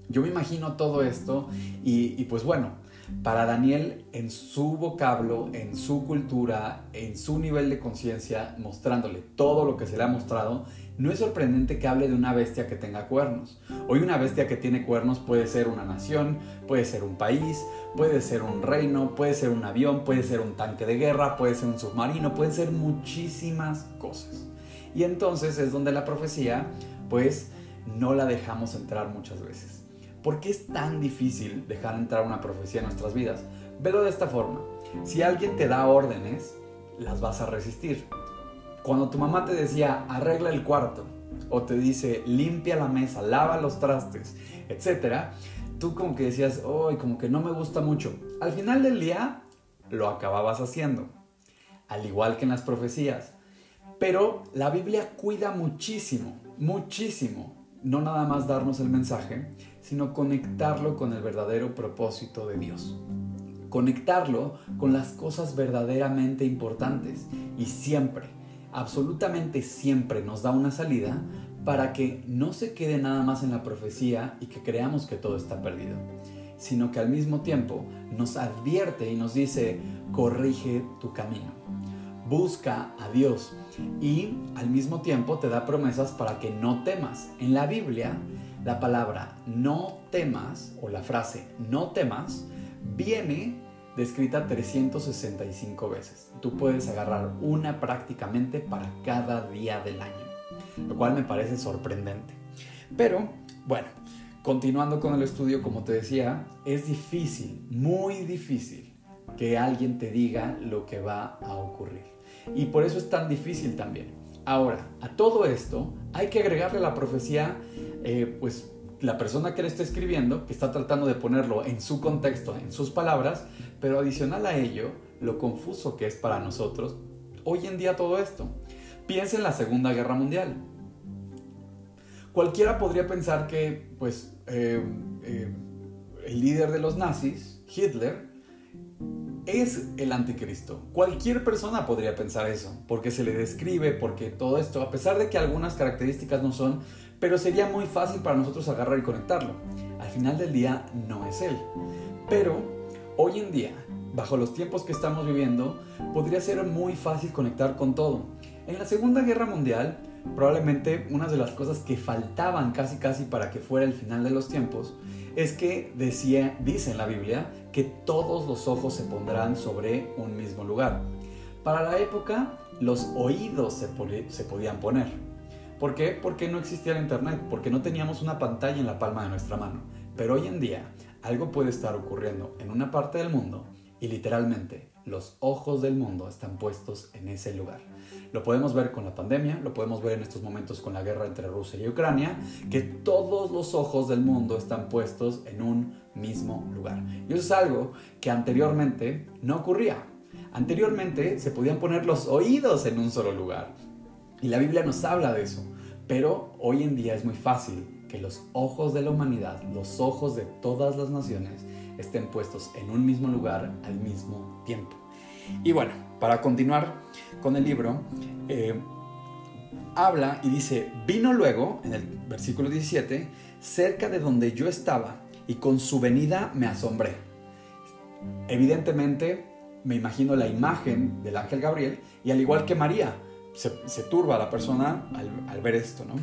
Yo 0.10 0.22
me 0.22 0.28
imagino 0.28 0.74
todo 0.74 1.02
esto 1.02 1.50
y 1.84 2.24
pues 2.26 2.44
bueno, 2.44 2.85
para 3.24 3.46
Daniel, 3.46 4.06
en 4.14 4.32
su 4.32 4.78
vocablo, 4.78 5.50
en 5.54 5.76
su 5.76 6.06
cultura, 6.06 6.86
en 6.94 7.18
su 7.18 7.40
nivel 7.40 7.70
de 7.70 7.80
conciencia, 7.80 8.56
mostrándole 8.58 9.22
todo 9.36 9.66
lo 9.66 9.78
que 9.78 9.86
se 9.86 9.98
le 9.98 10.04
ha 10.04 10.08
mostrado, 10.08 10.66
no 10.98 11.12
es 11.12 11.20
sorprendente 11.20 11.78
que 11.78 11.88
hable 11.88 12.08
de 12.08 12.16
una 12.16 12.34
bestia 12.34 12.68
que 12.68 12.76
tenga 12.76 13.08
cuernos. 13.08 13.62
Hoy 13.88 14.00
una 14.00 14.18
bestia 14.18 14.48
que 14.48 14.56
tiene 14.56 14.86
cuernos 14.86 15.20
puede 15.20 15.46
ser 15.46 15.68
una 15.68 15.86
nación, 15.86 16.40
puede 16.68 16.86
ser 16.86 17.04
un 17.04 17.18
país, 17.18 17.64
puede 17.96 18.22
ser 18.22 18.42
un 18.42 18.62
reino, 18.62 19.14
puede 19.14 19.34
ser 19.34 19.50
un 19.50 19.64
avión, 19.66 20.04
puede 20.04 20.24
ser 20.24 20.40
un 20.40 20.56
tanque 20.56 20.86
de 20.86 20.98
guerra, 20.98 21.36
puede 21.36 21.56
ser 21.56 21.68
un 21.68 21.80
submarino, 21.80 22.34
pueden 22.34 22.54
ser 22.54 22.72
muchísimas 22.72 23.86
cosas. 24.00 24.48
Y 24.96 25.04
entonces 25.04 25.58
es 25.58 25.72
donde 25.72 25.92
la 25.92 26.06
profecía, 26.06 26.68
pues, 27.10 27.52
no 27.86 28.16
la 28.16 28.26
dejamos 28.26 28.74
entrar 28.76 29.10
muchas 29.10 29.44
veces. 29.44 29.85
¿Por 30.26 30.40
qué 30.40 30.50
es 30.50 30.66
tan 30.66 31.02
difícil 31.02 31.68
dejar 31.68 31.94
entrar 31.94 32.26
una 32.26 32.42
profecía 32.42 32.80
en 32.82 32.88
nuestras 32.88 33.14
vidas? 33.14 33.44
Velo 33.80 34.02
de 34.02 34.10
esta 34.10 34.26
forma. 34.26 34.60
Si 35.04 35.22
alguien 35.22 35.56
te 35.56 35.68
da 35.68 35.86
órdenes, 35.86 36.56
las 36.98 37.22
vas 37.22 37.42
a 37.42 37.46
resistir. 37.46 38.08
Cuando 38.82 39.12
tu 39.12 39.20
mamá 39.20 39.46
te 39.46 39.54
decía, 39.54 40.04
arregla 40.10 40.50
el 40.50 40.64
cuarto, 40.64 41.06
o 41.52 41.62
te 41.62 41.76
dice, 41.76 42.24
limpia 42.26 42.76
la 42.76 42.88
mesa, 42.88 43.22
lava 43.22 43.62
los 43.62 43.80
trastes, 43.80 44.36
etc., 44.68 45.26
tú 45.78 45.94
como 45.94 46.16
que 46.16 46.24
decías, 46.24 46.64
¡ay, 46.66 46.96
como 46.96 47.20
que 47.20 47.30
no 47.30 47.42
me 47.42 47.52
gusta 47.52 47.82
mucho! 47.82 48.16
Al 48.42 48.52
final 48.52 48.82
del 48.82 49.00
día, 49.00 49.44
lo 49.92 50.08
acababas 50.08 50.60
haciendo. 50.60 51.08
Al 51.88 52.04
igual 52.04 52.38
que 52.38 52.46
en 52.46 52.50
las 52.50 52.64
profecías. 52.64 53.34
Pero 54.00 54.42
la 54.56 54.72
Biblia 54.72 55.08
cuida 55.18 55.52
muchísimo, 55.52 56.40
muchísimo, 56.58 57.55
no 57.86 58.02
nada 58.02 58.26
más 58.26 58.48
darnos 58.48 58.80
el 58.80 58.90
mensaje, 58.90 59.46
sino 59.80 60.12
conectarlo 60.12 60.98
con 60.98 61.14
el 61.14 61.22
verdadero 61.22 61.76
propósito 61.76 62.48
de 62.48 62.58
Dios. 62.58 62.98
Conectarlo 63.70 64.56
con 64.80 64.92
las 64.92 65.10
cosas 65.10 65.56
verdaderamente 65.56 66.46
importantes 66.46 67.28
y 67.60 67.66
siempre, 67.66 68.26
absolutamente 68.74 69.62
siempre 69.62 70.24
nos 70.24 70.42
da 70.42 70.50
una 70.50 70.72
salida 70.72 71.22
para 71.64 71.94
que 71.94 72.24
no 72.28 72.54
se 72.54 72.74
quede 72.74 72.98
nada 72.98 73.22
más 73.22 73.44
en 73.44 73.52
la 73.52 73.62
profecía 73.62 74.36
y 74.42 74.48
que 74.48 74.64
creamos 74.64 75.06
que 75.06 75.16
todo 75.16 75.38
está 75.38 75.62
perdido, 75.62 75.96
sino 76.58 76.92
que 76.92 77.00
al 77.00 77.10
mismo 77.10 77.42
tiempo 77.42 77.86
nos 78.18 78.36
advierte 78.36 79.12
y 79.12 79.16
nos 79.16 79.36
dice, 79.36 79.80
corrige 80.12 80.84
tu 81.00 81.14
camino, 81.14 81.54
busca 82.28 82.96
a 83.00 83.10
Dios 83.10 83.56
y 84.02 84.38
al 84.56 84.70
mismo 84.70 85.02
tiempo 85.02 85.40
te 85.40 85.50
da 85.50 85.66
promesas 85.66 86.12
para 86.12 86.40
que 86.40 86.52
no 86.52 86.84
temas. 86.84 87.30
En 87.40 87.54
la 87.54 87.68
Biblia 87.68 88.18
la 88.64 88.80
palabra 88.80 89.38
no 89.46 90.00
temas 90.10 90.76
o 90.82 90.90
la 90.90 91.04
frase 91.04 91.48
no 91.70 91.92
temas 91.92 92.46
viene 92.96 93.62
descrita 93.96 94.48
365 94.48 95.90
veces. 95.90 96.32
Tú 96.42 96.58
puedes 96.58 96.90
agarrar 96.90 97.34
una 97.42 97.80
prácticamente 97.80 98.60
para 98.60 98.92
cada 99.04 99.48
día 99.50 99.80
del 99.82 100.02
año, 100.02 100.26
lo 100.88 100.96
cual 100.96 101.14
me 101.14 101.24
parece 101.24 101.58
sorprendente. 101.58 102.34
Pero, 102.98 103.30
bueno, 103.66 103.88
continuando 104.44 105.00
con 105.00 105.14
el 105.14 105.22
estudio, 105.22 105.62
como 105.62 105.84
te 105.84 105.94
decía, 105.94 106.48
es 106.66 106.88
difícil, 106.88 107.68
muy 107.70 108.26
difícil 108.26 108.94
que 109.38 109.58
alguien 109.58 109.98
te 109.98 110.12
diga 110.12 110.58
lo 110.62 110.86
que 110.86 111.00
va 111.00 111.38
a 111.42 111.56
ocurrir. 111.56 112.15
Y 112.54 112.66
por 112.66 112.84
eso 112.84 112.98
es 112.98 113.10
tan 113.10 113.30
difícil 113.30 113.76
también. 113.76 114.14
Ahora, 114.46 114.90
a 115.02 115.16
todo 115.16 115.46
esto 115.46 115.94
hay 116.14 116.28
que 116.28 116.42
agregarle 116.42 116.80
la 116.80 116.94
profecía 116.94 117.58
eh, 118.04 118.38
pues 118.40 118.72
la 119.02 119.18
persona 119.18 119.56
que 119.56 119.62
le 119.62 119.68
está 119.68 119.84
escribiendo, 119.84 120.46
que 120.46 120.54
está 120.54 120.72
tratando 120.72 121.06
de 121.08 121.16
ponerlo 121.16 121.66
en 121.66 121.82
su 121.82 122.00
contexto, 122.00 122.56
en 122.56 122.72
sus 122.72 122.92
palabras, 122.92 123.46
pero 123.82 124.00
adicional 124.00 124.46
a 124.46 124.56
ello, 124.56 124.92
lo 125.22 125.38
confuso 125.38 125.98
que 125.98 126.06
es 126.06 126.16
para 126.16 126.40
nosotros 126.40 126.98
hoy 127.46 127.66
en 127.68 127.78
día 127.78 127.96
todo 127.96 128.18
esto. 128.18 128.50
Piensa 129.08 129.38
en 129.38 129.44
la 129.44 129.54
Segunda 129.54 129.94
Guerra 129.94 130.16
Mundial. 130.16 130.58
Cualquiera 132.34 132.78
podría 132.78 133.08
pensar 133.08 133.48
que, 133.48 133.94
pues, 133.98 134.34
eh, 134.48 134.84
eh, 135.24 135.56
el 136.26 136.42
líder 136.42 136.72
de 136.72 136.80
los 136.80 136.98
nazis, 136.98 137.62
Hitler, 137.74 138.25
es 139.46 139.88
el 139.98 140.12
anticristo. 140.12 140.82
Cualquier 140.94 141.44
persona 141.44 141.86
podría 141.86 142.16
pensar 142.16 142.50
eso, 142.50 142.76
porque 142.88 143.12
se 143.12 143.24
le 143.24 143.34
describe, 143.34 143.92
porque 143.92 144.30
todo 144.30 144.58
esto, 144.58 144.82
a 144.82 144.90
pesar 144.90 145.18
de 145.18 145.30
que 145.30 145.38
algunas 145.38 145.76
características 145.76 146.42
no 146.42 146.52
son, 146.52 146.80
pero 147.20 147.38
sería 147.38 147.68
muy 147.68 147.86
fácil 147.86 148.22
para 148.22 148.38
nosotros 148.38 148.68
agarrar 148.70 149.00
y 149.00 149.04
conectarlo. 149.04 149.54
Al 150.00 150.10
final 150.10 150.38
del 150.38 150.52
día 150.52 150.86
no 151.08 151.28
es 151.28 151.42
él. 151.42 151.58
Pero 152.30 152.62
hoy 153.18 153.40
en 153.40 153.52
día, 153.52 153.72
bajo 154.14 154.38
los 154.38 154.54
tiempos 154.54 154.84
que 154.84 154.92
estamos 154.92 155.26
viviendo, 155.26 155.80
podría 156.14 156.42
ser 156.42 156.64
muy 156.66 156.94
fácil 156.94 157.32
conectar 157.32 157.76
con 157.76 157.96
todo. 157.96 158.26
En 158.68 158.80
la 158.80 158.86
Segunda 158.86 159.22
Guerra 159.22 159.46
Mundial, 159.46 160.00
probablemente 160.36 161.08
una 161.12 161.28
de 161.28 161.38
las 161.38 161.52
cosas 161.52 161.80
que 161.80 161.98
faltaban 161.98 162.72
casi 162.72 162.98
casi 162.98 163.26
para 163.26 163.52
que 163.52 163.60
fuera 163.60 163.86
el 163.86 163.94
final 163.94 164.24
de 164.24 164.32
los 164.32 164.48
tiempos 164.48 164.96
es 165.36 165.54
que 165.54 165.92
decía, 165.96 166.58
dice 166.62 166.92
en 166.92 166.98
la 166.98 167.06
Biblia 167.06 167.52
que 167.72 167.84
todos 167.84 168.48
los 168.48 168.68
ojos 168.68 168.94
se 168.94 169.04
pondrán 169.04 169.56
sobre 169.56 170.14
un 170.18 170.38
mismo 170.38 170.64
lugar. 170.64 171.02
Para 171.64 171.84
la 171.84 171.98
época, 172.00 172.58
los 172.80 173.12
oídos 173.16 173.74
se, 173.74 173.90
se 174.30 174.44
podían 174.46 174.80
poner. 174.80 175.08
¿Por 175.80 175.94
qué? 175.94 176.18
Porque 176.22 176.48
no 176.48 176.60
existía 176.60 176.94
el 176.94 177.04
Internet, 177.04 177.42
porque 177.50 177.70
no 177.70 177.82
teníamos 177.82 178.22
una 178.22 178.40
pantalla 178.40 178.78
en 178.78 178.86
la 178.86 178.98
palma 178.98 179.24
de 179.24 179.30
nuestra 179.30 179.58
mano. 179.58 179.82
Pero 180.16 180.36
hoy 180.36 180.48
en 180.48 180.60
día, 180.60 180.94
algo 181.22 181.52
puede 181.52 181.70
estar 181.70 181.96
ocurriendo 181.96 182.56
en 182.60 182.72
una 182.72 182.92
parte 182.92 183.18
del 183.18 183.30
mundo 183.30 183.66
y 184.00 184.08
literalmente 184.08 184.95
los 185.06 185.38
ojos 185.40 185.82
del 185.82 185.96
mundo 185.96 186.28
están 186.28 186.58
puestos 186.58 187.10
en 187.14 187.30
ese 187.30 187.54
lugar. 187.54 187.80
Lo 188.34 188.44
podemos 188.44 188.74
ver 188.74 188.92
con 188.92 189.06
la 189.06 189.16
pandemia, 189.16 189.60
lo 189.64 189.74
podemos 189.74 190.02
ver 190.02 190.18
en 190.18 190.24
estos 190.24 190.42
momentos 190.42 190.82
con 190.82 190.94
la 190.94 191.04
guerra 191.04 191.26
entre 191.26 191.48
Rusia 191.48 191.80
y 191.80 191.88
Ucrania, 191.88 192.38
que 192.70 192.82
todos 192.82 193.52
los 193.52 193.76
ojos 193.76 194.08
del 194.08 194.22
mundo 194.22 194.58
están 194.58 194.90
puestos 194.90 195.42
en 195.46 195.62
un 195.62 195.94
mismo 196.16 196.70
lugar. 196.74 197.04
Y 197.30 197.34
eso 197.34 197.42
es 197.42 197.52
algo 197.52 197.94
que 198.20 198.32
anteriormente 198.32 199.28
no 199.42 199.58
ocurría. 199.58 200.04
Anteriormente 200.52 201.40
se 201.40 201.52
podían 201.52 201.78
poner 201.78 202.06
los 202.06 202.28
oídos 202.28 202.86
en 202.86 203.00
un 203.00 203.12
solo 203.12 203.32
lugar. 203.32 203.74
Y 204.42 204.48
la 204.48 204.58
Biblia 204.58 204.84
nos 204.84 205.04
habla 205.04 205.34
de 205.34 205.44
eso. 205.44 205.64
Pero 206.08 206.56
hoy 206.60 206.84
en 206.84 206.96
día 206.96 207.16
es 207.16 207.26
muy 207.26 207.36
fácil 207.36 208.06
que 208.10 208.20
los 208.20 208.44
ojos 208.54 208.94
de 208.94 209.02
la 209.02 209.10
humanidad, 209.10 209.64
los 209.74 210.00
ojos 210.00 210.36
de 210.36 210.44
todas 210.62 210.98
las 210.98 211.10
naciones, 211.10 211.66
estén 211.98 212.28
puestos 212.28 212.72
en 212.76 212.90
un 212.90 213.06
mismo 213.06 213.28
lugar 213.28 213.74
al 213.84 213.96
mismo 213.96 214.62
tiempo. 214.66 214.96
Y 215.64 215.72
bueno, 215.72 215.92
para 216.20 216.42
continuar 216.42 217.02
con 217.42 217.56
el 217.56 217.64
libro, 217.64 218.02
eh, 218.48 218.74
habla 219.96 220.40
y 220.44 220.50
dice, 220.50 220.92
vino 221.06 221.34
luego, 221.34 221.82
en 221.84 221.94
el 221.94 222.04
versículo 222.28 222.70
17, 222.70 223.28
cerca 223.60 224.10
de 224.10 224.20
donde 224.20 224.54
yo 224.54 224.68
estaba, 224.68 225.22
y 225.48 225.56
con 225.56 225.80
su 225.80 226.00
venida 226.00 226.52
me 226.54 226.68
asombré. 226.68 227.16
Evidentemente, 228.48 229.46
me 229.84 229.96
imagino 229.96 230.36
la 230.36 230.48
imagen 230.48 231.22
del 231.24 231.38
ángel 231.38 231.62
Gabriel, 231.62 232.00
y 232.24 232.32
al 232.32 232.42
igual 232.42 232.66
que 232.66 232.76
María, 232.76 233.16
se, 233.54 234.04
turba 234.04 234.38
la 234.38 234.50
persona 234.50 235.08
al, 235.16 235.30
al 235.48 235.62
ver 235.62 235.76
esto, 235.76 236.04
¿no? 236.04 236.16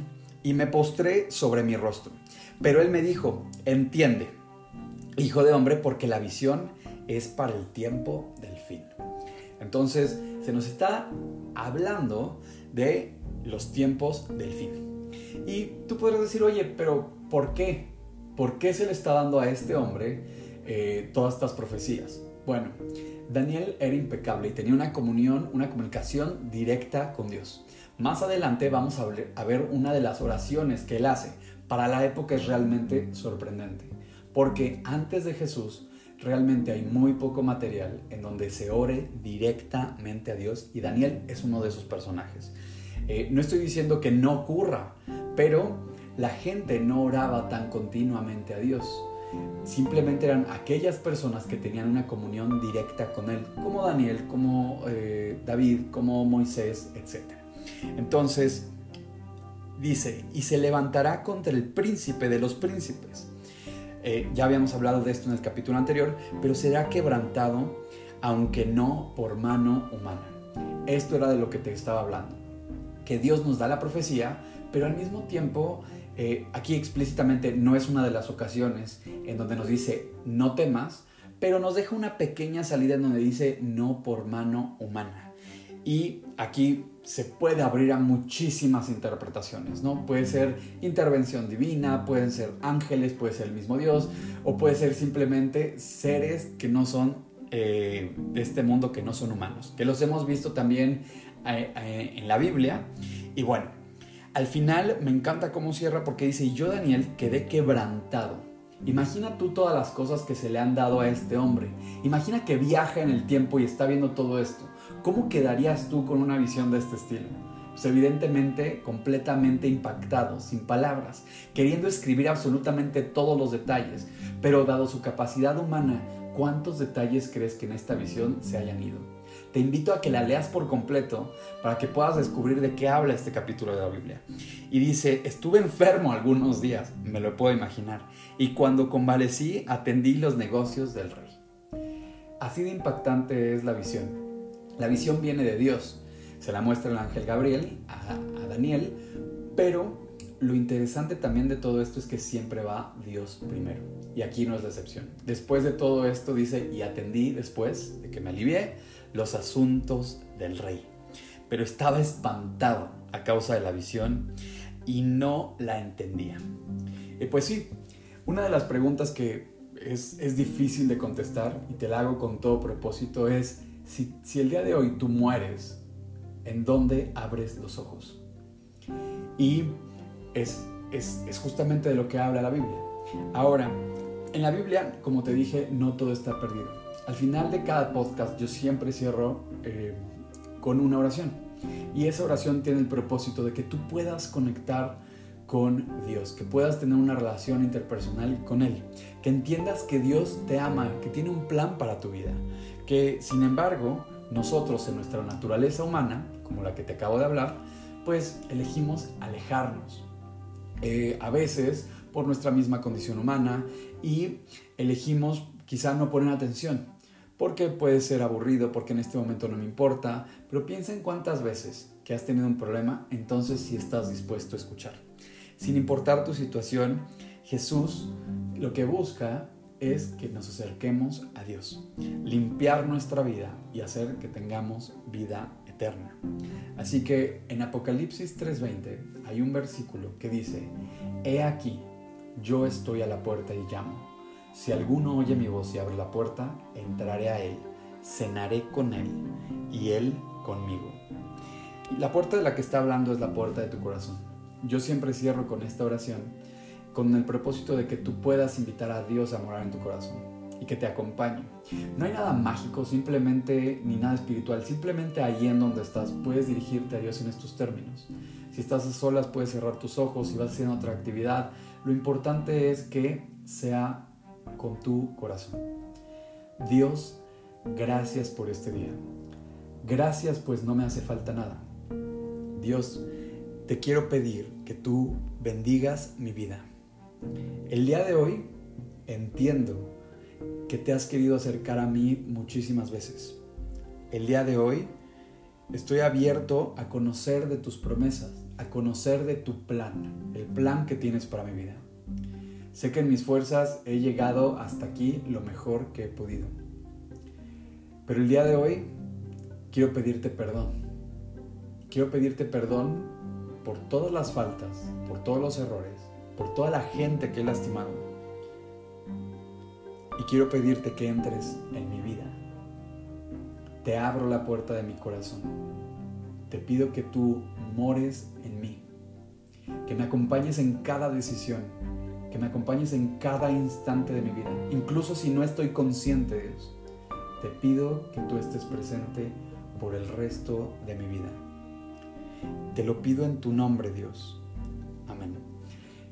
Y 0.42 0.54
me 0.54 0.66
postré 0.66 1.30
sobre 1.30 1.62
mi 1.62 1.76
rostro. 1.76 2.12
Pero 2.60 2.82
él 2.82 2.90
me 2.90 3.00
dijo, 3.00 3.46
entiende, 3.64 4.28
hijo 5.16 5.44
de 5.44 5.52
hombre, 5.52 5.76
porque 5.76 6.06
la 6.06 6.18
visión 6.18 6.70
es 7.08 7.28
para 7.28 7.54
el 7.54 7.66
tiempo 7.66 8.34
del 8.40 8.56
fin. 8.56 8.82
Entonces, 9.60 10.20
se 10.44 10.52
nos 10.52 10.66
está 10.66 11.08
hablando 11.54 12.40
de 12.72 13.14
los 13.44 13.72
tiempos 13.72 14.26
del 14.36 14.52
fin. 14.52 15.10
Y 15.46 15.72
tú 15.86 15.96
podrás 15.96 16.20
decir, 16.20 16.42
oye, 16.42 16.64
pero 16.64 17.10
¿por 17.30 17.54
qué? 17.54 17.88
¿Por 18.36 18.58
qué 18.58 18.72
se 18.74 18.86
le 18.86 18.92
está 18.92 19.12
dando 19.12 19.40
a 19.40 19.48
este 19.48 19.74
hombre 19.74 20.24
eh, 20.66 21.10
todas 21.12 21.34
estas 21.34 21.52
profecías? 21.52 22.20
Bueno, 22.46 22.70
Daniel 23.30 23.76
era 23.78 23.94
impecable 23.94 24.48
y 24.48 24.52
tenía 24.52 24.74
una 24.74 24.92
comunión, 24.92 25.50
una 25.52 25.70
comunicación 25.70 26.50
directa 26.50 27.12
con 27.12 27.28
Dios. 27.28 27.64
Más 27.98 28.22
adelante 28.22 28.68
vamos 28.68 28.98
a 28.98 29.44
ver 29.44 29.68
una 29.70 29.92
de 29.92 30.00
las 30.00 30.20
oraciones 30.20 30.82
que 30.82 30.96
él 30.96 31.06
hace. 31.06 31.32
Para 31.68 31.88
la 31.88 32.04
época 32.04 32.34
es 32.34 32.46
realmente 32.46 33.14
sorprendente, 33.14 33.84
porque 34.32 34.80
antes 34.84 35.24
de 35.24 35.34
Jesús 35.34 35.88
realmente 36.20 36.72
hay 36.72 36.82
muy 36.82 37.14
poco 37.14 37.42
material 37.42 38.00
en 38.10 38.22
donde 38.22 38.50
se 38.50 38.70
ore 38.70 39.08
directamente 39.22 40.32
a 40.32 40.36
Dios 40.36 40.70
y 40.72 40.80
Daniel 40.80 41.22
es 41.28 41.44
uno 41.44 41.60
de 41.62 41.68
esos 41.68 41.84
personajes. 41.84 42.52
Eh, 43.08 43.28
no 43.30 43.40
estoy 43.40 43.58
diciendo 43.58 44.00
que 44.00 44.10
no 44.10 44.32
ocurra, 44.32 44.94
pero 45.36 45.76
la 46.16 46.28
gente 46.28 46.78
no 46.80 47.02
oraba 47.02 47.48
tan 47.48 47.68
continuamente 47.68 48.54
a 48.54 48.58
Dios. 48.58 48.84
Simplemente 49.64 50.26
eran 50.26 50.46
aquellas 50.50 50.96
personas 50.96 51.44
que 51.46 51.56
tenían 51.56 51.88
una 51.88 52.06
comunión 52.06 52.60
directa 52.60 53.12
con 53.12 53.30
Él, 53.30 53.40
como 53.62 53.82
Daniel, 53.82 54.26
como 54.28 54.82
eh, 54.86 55.40
David, 55.46 55.86
como 55.90 56.24
Moisés, 56.24 56.90
etc. 56.94 57.22
Entonces, 57.96 58.68
dice, 59.80 60.24
y 60.34 60.42
se 60.42 60.58
levantará 60.58 61.22
contra 61.22 61.52
el 61.52 61.64
príncipe 61.64 62.28
de 62.28 62.38
los 62.38 62.54
príncipes. 62.54 63.31
Eh, 64.02 64.28
ya 64.34 64.44
habíamos 64.44 64.74
hablado 64.74 65.02
de 65.02 65.10
esto 65.10 65.28
en 65.28 65.36
el 65.36 65.40
capítulo 65.40 65.78
anterior, 65.78 66.16
pero 66.40 66.54
será 66.54 66.88
quebrantado, 66.88 67.86
aunque 68.20 68.66
no 68.66 69.12
por 69.14 69.36
mano 69.36 69.88
humana. 69.92 70.22
Esto 70.86 71.16
era 71.16 71.28
de 71.28 71.38
lo 71.38 71.50
que 71.50 71.58
te 71.58 71.72
estaba 71.72 72.00
hablando. 72.00 72.34
Que 73.04 73.18
Dios 73.18 73.46
nos 73.46 73.58
da 73.58 73.68
la 73.68 73.78
profecía, 73.78 74.38
pero 74.72 74.86
al 74.86 74.96
mismo 74.96 75.22
tiempo, 75.24 75.82
eh, 76.16 76.46
aquí 76.52 76.74
explícitamente 76.74 77.52
no 77.52 77.76
es 77.76 77.88
una 77.88 78.04
de 78.04 78.10
las 78.10 78.30
ocasiones 78.30 79.02
en 79.06 79.36
donde 79.36 79.56
nos 79.56 79.68
dice 79.68 80.10
no 80.24 80.54
temas, 80.54 81.04
pero 81.38 81.58
nos 81.58 81.74
deja 81.74 81.94
una 81.96 82.18
pequeña 82.18 82.64
salida 82.64 82.94
en 82.94 83.02
donde 83.02 83.18
dice 83.18 83.58
no 83.62 84.02
por 84.02 84.26
mano 84.26 84.76
humana. 84.80 85.32
Y 85.84 86.22
aquí 86.36 86.84
se 87.02 87.24
puede 87.24 87.62
abrir 87.62 87.92
a 87.92 87.98
muchísimas 87.98 88.88
interpretaciones, 88.88 89.82
¿no? 89.82 90.06
Puede 90.06 90.24
ser 90.24 90.56
intervención 90.80 91.48
divina, 91.48 92.04
pueden 92.04 92.30
ser 92.30 92.52
ángeles, 92.62 93.12
puede 93.12 93.32
ser 93.32 93.48
el 93.48 93.54
mismo 93.54 93.76
Dios, 93.76 94.08
o 94.44 94.56
puede 94.56 94.74
ser 94.74 94.94
simplemente 94.94 95.78
seres 95.78 96.50
que 96.58 96.68
no 96.68 96.86
son 96.86 97.24
eh, 97.50 98.14
de 98.16 98.42
este 98.42 98.62
mundo, 98.62 98.92
que 98.92 99.02
no 99.02 99.12
son 99.12 99.32
humanos, 99.32 99.74
que 99.76 99.84
los 99.84 100.00
hemos 100.00 100.26
visto 100.26 100.52
también 100.52 101.02
eh, 101.44 101.72
eh, 101.76 102.14
en 102.16 102.28
la 102.28 102.38
Biblia. 102.38 102.86
Y 103.34 103.42
bueno, 103.42 103.66
al 104.34 104.46
final 104.46 104.98
me 105.02 105.10
encanta 105.10 105.52
cómo 105.52 105.72
cierra 105.72 106.04
porque 106.04 106.26
dice, 106.26 106.52
yo 106.52 106.68
Daniel 106.68 107.16
quedé 107.16 107.46
quebrantado 107.46 108.52
Imagina 108.84 109.38
tú 109.38 109.50
todas 109.50 109.74
las 109.76 109.90
cosas 109.90 110.22
que 110.22 110.34
se 110.34 110.50
le 110.50 110.58
han 110.58 110.74
dado 110.74 111.00
a 111.00 111.08
este 111.08 111.36
hombre. 111.36 111.70
Imagina 112.02 112.44
que 112.44 112.56
viaja 112.56 113.00
en 113.00 113.10
el 113.10 113.26
tiempo 113.26 113.60
y 113.60 113.64
está 113.64 113.86
viendo 113.86 114.10
todo 114.10 114.40
esto. 114.40 114.68
¿Cómo 115.02 115.28
quedarías 115.28 115.88
tú 115.88 116.06
con 116.06 116.22
una 116.22 116.38
visión 116.38 116.70
de 116.70 116.78
este 116.78 116.96
estilo? 116.96 117.28
Pues 117.72 117.84
evidentemente 117.86 118.82
completamente 118.82 119.66
impactado, 119.66 120.38
sin 120.38 120.60
palabras, 120.60 121.24
queriendo 121.54 121.88
escribir 121.88 122.28
absolutamente 122.28 123.02
todos 123.02 123.36
los 123.36 123.50
detalles, 123.50 124.06
pero 124.40 124.64
dado 124.64 124.86
su 124.86 125.00
capacidad 125.00 125.58
humana, 125.58 126.02
¿cuántos 126.36 126.78
detalles 126.78 127.30
crees 127.32 127.54
que 127.54 127.66
en 127.66 127.72
esta 127.72 127.94
visión 127.94 128.38
se 128.42 128.58
hayan 128.58 128.82
ido? 128.82 129.12
te 129.52 129.60
invito 129.60 129.92
a 129.92 130.00
que 130.00 130.10
la 130.10 130.22
leas 130.22 130.48
por 130.48 130.66
completo 130.66 131.32
para 131.62 131.78
que 131.78 131.86
puedas 131.86 132.16
descubrir 132.16 132.60
de 132.60 132.74
qué 132.74 132.88
habla 132.88 133.14
este 133.14 133.32
capítulo 133.32 133.74
de 133.74 133.82
la 133.82 133.88
Biblia. 133.88 134.22
Y 134.70 134.78
dice, 134.78 135.20
estuve 135.24 135.58
enfermo 135.58 136.12
algunos 136.12 136.60
días, 136.60 136.92
me 137.04 137.20
lo 137.20 137.36
puedo 137.36 137.54
imaginar, 137.54 138.00
y 138.38 138.54
cuando 138.54 138.88
convalecí 138.88 139.64
atendí 139.68 140.14
los 140.14 140.36
negocios 140.36 140.94
del 140.94 141.10
rey. 141.10 141.28
Así 142.40 142.62
de 142.62 142.70
impactante 142.70 143.54
es 143.54 143.62
la 143.62 143.72
visión. 143.72 144.21
La 144.78 144.88
visión 144.88 145.20
viene 145.20 145.44
de 145.44 145.56
Dios, 145.56 146.00
se 146.38 146.52
la 146.52 146.60
muestra 146.60 146.90
el 146.90 146.98
ángel 146.98 147.24
Gabriel 147.24 147.78
a, 147.88 148.18
Daniel, 148.48 148.92
pero 149.56 149.98
lo 150.40 150.54
interesante 150.54 151.16
también 151.16 151.48
de 151.48 151.56
todo 151.56 151.80
esto 151.80 151.98
es 151.98 152.06
que 152.06 152.18
siempre 152.18 152.62
va 152.62 152.94
Dios 153.06 153.40
primero. 153.48 153.80
Y 154.14 154.22
aquí 154.22 154.44
no 154.44 154.56
es 154.56 154.62
la 154.62 154.68
excepción. 154.68 155.08
Después 155.24 155.64
de 155.64 155.70
todo 155.70 156.06
esto 156.06 156.34
dice, 156.34 156.70
y 156.70 156.82
atendí 156.82 157.32
después 157.32 158.02
de 158.02 158.10
que 158.10 158.20
me 158.20 158.30
alivié 158.30 158.74
los 159.14 159.34
asuntos 159.34 160.20
del 160.38 160.58
rey. 160.58 160.84
Pero 161.48 161.62
estaba 161.62 162.00
espantado 162.00 162.90
a 163.12 163.24
causa 163.24 163.54
de 163.54 163.60
la 163.60 163.72
visión 163.72 164.32
y 164.84 165.02
no 165.02 165.56
la 165.58 165.78
entendía. 165.78 166.36
Y 167.20 167.26
pues 167.26 167.44
sí, 167.44 167.68
una 168.26 168.42
de 168.42 168.50
las 168.50 168.64
preguntas 168.64 169.10
que 169.10 169.52
es, 169.80 170.36
difícil 170.36 170.88
de 170.88 170.98
contestar 170.98 171.66
y 171.70 171.74
te 171.74 171.88
la 171.88 172.00
hago 172.00 172.18
con 172.18 172.40
todo 172.40 172.60
propósito 172.60 173.28
es, 173.28 173.62
si, 173.92 174.40
el 174.40 174.50
día 174.50 174.62
de 174.62 174.74
hoy 174.74 174.96
tú 174.98 175.08
mueres, 175.08 175.82
¿en 176.44 176.64
dónde 176.64 177.12
abres 177.14 177.58
los 177.58 177.78
ojos? 177.78 178.22
Y 179.38 179.64
es 180.34 180.64
justamente 181.42 181.88
de 181.88 181.94
lo 181.94 182.08
que 182.08 182.18
habla 182.18 182.42
la 182.42 182.50
Biblia. 182.50 182.78
Ahora, 183.34 183.70
en 184.32 184.42
la 184.42 184.50
Biblia, 184.50 185.00
como 185.02 185.22
te 185.22 185.34
dije, 185.34 185.68
no 185.70 185.94
todo 185.94 186.12
está 186.12 186.40
perdido 186.40 186.82
al 187.06 187.14
final 187.14 187.50
de 187.50 187.62
cada 187.62 187.92
podcast 187.92 188.38
yo 188.38 188.46
siempre 188.46 188.92
cierro 188.92 189.40
eh, 189.64 189.94
con 190.60 190.80
una 190.80 190.98
oración. 190.98 191.30
Y 191.94 192.06
esa 192.06 192.24
oración 192.24 192.62
tiene 192.62 192.80
el 192.80 192.86
propósito 192.86 193.44
de 193.44 193.52
que 193.52 193.62
tú 193.62 193.76
puedas 193.88 194.28
conectar 194.28 194.98
con 195.46 195.86
Dios, 196.06 196.32
que 196.32 196.44
puedas 196.44 196.80
tener 196.80 196.96
una 196.96 197.14
relación 197.14 197.62
interpersonal 197.62 198.42
con 198.44 198.62
Él, 198.62 198.82
que 199.22 199.28
entiendas 199.28 199.82
que 199.82 199.98
Dios 199.98 200.40
te 200.46 200.58
ama, 200.58 200.90
que 201.02 201.10
tiene 201.10 201.30
un 201.30 201.46
plan 201.46 201.76
para 201.76 202.00
tu 202.00 202.10
vida, 202.10 202.32
que 202.86 203.18
sin 203.20 203.42
embargo 203.42 204.04
nosotros 204.30 204.88
en 204.88 204.96
nuestra 204.96 205.22
naturaleza 205.22 205.84
humana, 205.84 206.26
como 206.42 206.62
la 206.62 206.74
que 206.74 206.82
te 206.82 206.94
acabo 206.94 207.18
de 207.18 207.24
hablar, 207.24 207.56
pues 208.04 208.40
elegimos 208.50 209.10
alejarnos. 209.20 210.04
Eh, 210.80 211.16
a 211.20 211.30
veces 211.30 211.88
por 212.12 212.26
nuestra 212.26 212.50
misma 212.50 212.80
condición 212.80 213.18
humana 213.18 213.64
y 214.02 214.38
elegimos 214.76 215.44
quizá 215.64 215.94
no 215.94 216.10
poner 216.10 216.32
atención, 216.32 216.86
porque 217.38 217.68
puede 217.68 218.00
ser 218.00 218.22
aburrido, 218.22 218.72
porque 218.72 218.92
en 218.92 218.98
este 218.98 219.16
momento 219.16 219.48
no 219.48 219.56
me 219.56 219.64
importa, 219.64 220.26
pero 220.50 220.66
piensa 220.66 220.92
en 220.92 221.00
cuántas 221.00 221.42
veces 221.42 221.90
que 222.04 222.14
has 222.14 222.26
tenido 222.26 222.46
un 222.46 222.58
problema, 222.58 223.06
entonces 223.10 223.60
si 223.60 223.76
estás 223.76 224.10
dispuesto 224.10 224.56
a 224.56 224.58
escuchar. 224.58 224.94
Sin 225.56 225.76
importar 225.76 226.24
tu 226.24 226.34
situación, 226.34 227.02
Jesús 227.44 228.08
lo 228.56 228.72
que 228.72 228.84
busca 228.84 229.48
es 229.82 230.12
que 230.12 230.28
nos 230.28 230.48
acerquemos 230.48 231.26
a 231.34 231.42
Dios, 231.42 231.88
limpiar 231.96 232.86
nuestra 232.86 233.22
vida 233.22 233.58
y 233.74 233.80
hacer 233.80 234.14
que 234.18 234.28
tengamos 234.28 234.94
vida 235.10 235.52
eterna. 235.66 236.16
Así 236.76 237.02
que 237.02 237.42
en 237.48 237.62
Apocalipsis 237.62 238.36
3:20 238.36 239.24
hay 239.26 239.40
un 239.40 239.52
versículo 239.52 240.16
que 240.20 240.28
dice, 240.28 240.68
He 241.24 241.42
aquí, 241.42 241.80
yo 242.40 242.64
estoy 242.64 243.02
a 243.02 243.08
la 243.08 243.24
puerta 243.24 243.54
y 243.54 243.64
llamo. 243.72 244.08
Si 244.54 244.70
alguno 244.70 245.16
oye 245.16 245.34
mi 245.34 245.48
voz 245.48 245.74
y 245.74 245.80
abre 245.80 245.96
la 245.96 246.12
puerta, 246.12 246.56
entraré 246.76 247.30
a 247.30 247.42
él, 247.42 247.58
cenaré 248.04 248.62
con 248.70 248.94
él 248.94 249.10
y 249.72 249.90
él 249.90 250.14
conmigo. 250.44 250.92
la 251.98 252.12
puerta 252.12 252.36
de 252.36 252.44
la 252.44 252.54
que 252.54 252.60
está 252.60 252.78
hablando 252.78 253.12
es 253.12 253.18
la 253.18 253.34
puerta 253.34 253.62
de 253.62 253.66
tu 253.66 253.80
corazón. 253.80 254.18
Yo 254.62 254.78
siempre 254.78 255.12
cierro 255.12 255.48
con 255.48 255.62
esta 255.62 255.84
oración 255.84 256.20
con 256.92 257.14
el 257.14 257.24
propósito 257.24 257.76
de 257.76 257.86
que 257.86 257.96
tú 257.96 258.20
puedas 258.20 258.58
invitar 258.58 258.90
a 258.90 259.04
Dios 259.04 259.32
a 259.32 259.38
morar 259.38 259.62
en 259.62 259.70
tu 259.70 259.78
corazón 259.78 260.32
y 260.60 260.64
que 260.64 260.76
te 260.76 260.86
acompañe. 260.86 261.42
No 261.98 262.04
hay 262.04 262.12
nada 262.12 262.32
mágico, 262.32 262.84
simplemente, 262.84 263.80
ni 263.84 263.96
nada 263.96 264.14
espiritual, 264.14 264.64
simplemente 264.64 265.22
ahí 265.22 265.48
en 265.48 265.58
donde 265.58 265.82
estás 265.82 266.12
puedes 266.22 266.46
dirigirte 266.46 266.96
a 266.96 267.00
Dios 267.00 267.20
en 267.20 267.28
estos 267.28 267.56
términos. 267.56 268.08
Si 268.52 268.60
estás 268.60 268.86
a 268.86 268.92
solas 268.92 269.26
puedes 269.26 269.50
cerrar 269.50 269.78
tus 269.78 269.98
ojos, 269.98 270.28
si 270.28 270.36
vas 270.36 270.52
haciendo 270.52 270.74
otra 270.74 270.92
actividad, 270.92 271.50
lo 271.84 271.90
importante 271.90 272.70
es 272.70 272.82
que 272.82 273.26
sea 273.44 274.06
con 274.56 274.78
tu 274.78 275.16
corazón. 275.16 275.60
Dios, 276.68 277.18
gracias 277.76 278.28
por 278.28 278.48
este 278.48 278.70
día. 278.70 278.92
Gracias 279.84 280.38
pues 280.38 280.62
no 280.62 280.74
me 280.76 280.84
hace 280.84 281.00
falta 281.00 281.32
nada. 281.32 281.60
Dios, 282.60 283.02
te 283.66 283.80
quiero 283.80 284.08
pedir 284.08 284.48
que 284.64 284.74
tú 284.74 285.16
bendigas 285.40 286.14
mi 286.18 286.30
vida. 286.32 286.64
El 287.70 287.86
día 287.86 288.04
de 288.04 288.14
hoy 288.14 288.44
entiendo 289.06 289.88
que 290.68 290.78
te 290.78 290.92
has 290.92 291.06
querido 291.06 291.36
acercar 291.36 291.78
a 291.78 291.86
mí 291.86 292.22
muchísimas 292.26 292.90
veces. 292.90 293.38
El 294.10 294.26
día 294.26 294.44
de 294.44 294.58
hoy 294.58 294.86
estoy 295.72 296.00
abierto 296.00 296.74
a 296.76 296.88
conocer 296.88 297.48
de 297.48 297.56
tus 297.56 297.78
promesas, 297.78 298.32
a 298.58 298.70
conocer 298.70 299.24
de 299.24 299.36
tu 299.36 299.66
plan, 299.66 300.32
el 300.34 300.44
plan 300.44 300.86
que 300.86 300.96
tienes 300.96 301.26
para 301.26 301.44
mi 301.44 301.52
vida. 301.52 301.76
Sé 302.72 302.90
que 302.90 303.00
en 303.00 303.08
mis 303.08 303.24
fuerzas 303.24 303.80
he 303.84 304.00
llegado 304.00 304.58
hasta 304.58 304.86
aquí 304.86 305.22
lo 305.28 305.40
mejor 305.40 305.92
que 305.92 306.04
he 306.04 306.08
podido. 306.08 306.46
Pero 308.06 308.20
el 308.20 308.28
día 308.28 308.44
de 308.44 308.56
hoy 308.56 308.84
quiero 309.70 309.92
pedirte 309.92 310.30
perdón. 310.30 310.82
Quiero 311.90 312.10
pedirte 312.10 312.44
perdón 312.44 313.02
por 313.64 313.78
todas 313.88 314.12
las 314.12 314.32
faltas, 314.32 314.90
por 315.06 315.22
todos 315.22 315.40
los 315.40 315.58
errores, 315.58 316.01
por 316.42 316.54
toda 316.54 316.70
la 316.70 316.80
gente 316.80 317.30
que 317.30 317.40
he 317.40 317.44
lastimado. 317.44 317.90
Y 320.18 320.24
quiero 320.24 320.48
pedirte 320.48 320.92
que 320.92 321.06
entres 321.06 321.56
en 321.72 321.88
mi 321.88 322.00
vida. 322.00 322.24
Te 323.84 323.96
abro 323.96 324.28
la 324.28 324.44
puerta 324.44 324.74
de 324.74 324.82
mi 324.82 324.94
corazón. 324.94 325.40
Te 326.50 326.58
pido 326.58 326.92
que 326.92 327.04
tú 327.04 327.42
mores 327.76 328.28
en 328.42 328.60
mí. 328.60 328.82
Que 329.86 329.94
me 329.94 330.02
acompañes 330.02 330.58
en 330.58 330.82
cada 330.82 331.10
decisión. 331.10 331.62
Que 332.32 332.40
me 332.40 332.46
acompañes 332.46 332.92
en 332.92 333.18
cada 333.18 333.52
instante 333.52 334.12
de 334.12 334.22
mi 334.22 334.32
vida. 334.32 334.50
Incluso 334.72 335.14
si 335.14 335.30
no 335.30 335.44
estoy 335.44 335.68
consciente 335.68 336.34
de 336.34 336.56
eso. 336.56 336.76
Te 337.40 337.50
pido 337.50 338.10
que 338.10 338.20
tú 338.22 338.36
estés 338.36 338.64
presente 338.64 339.30
por 339.78 339.94
el 339.94 340.08
resto 340.08 340.72
de 340.86 340.96
mi 340.96 341.06
vida. 341.06 341.30
Te 342.74 342.82
lo 342.82 343.00
pido 343.00 343.24
en 343.26 343.36
tu 343.36 343.52
nombre, 343.52 343.92
Dios. 343.92 344.41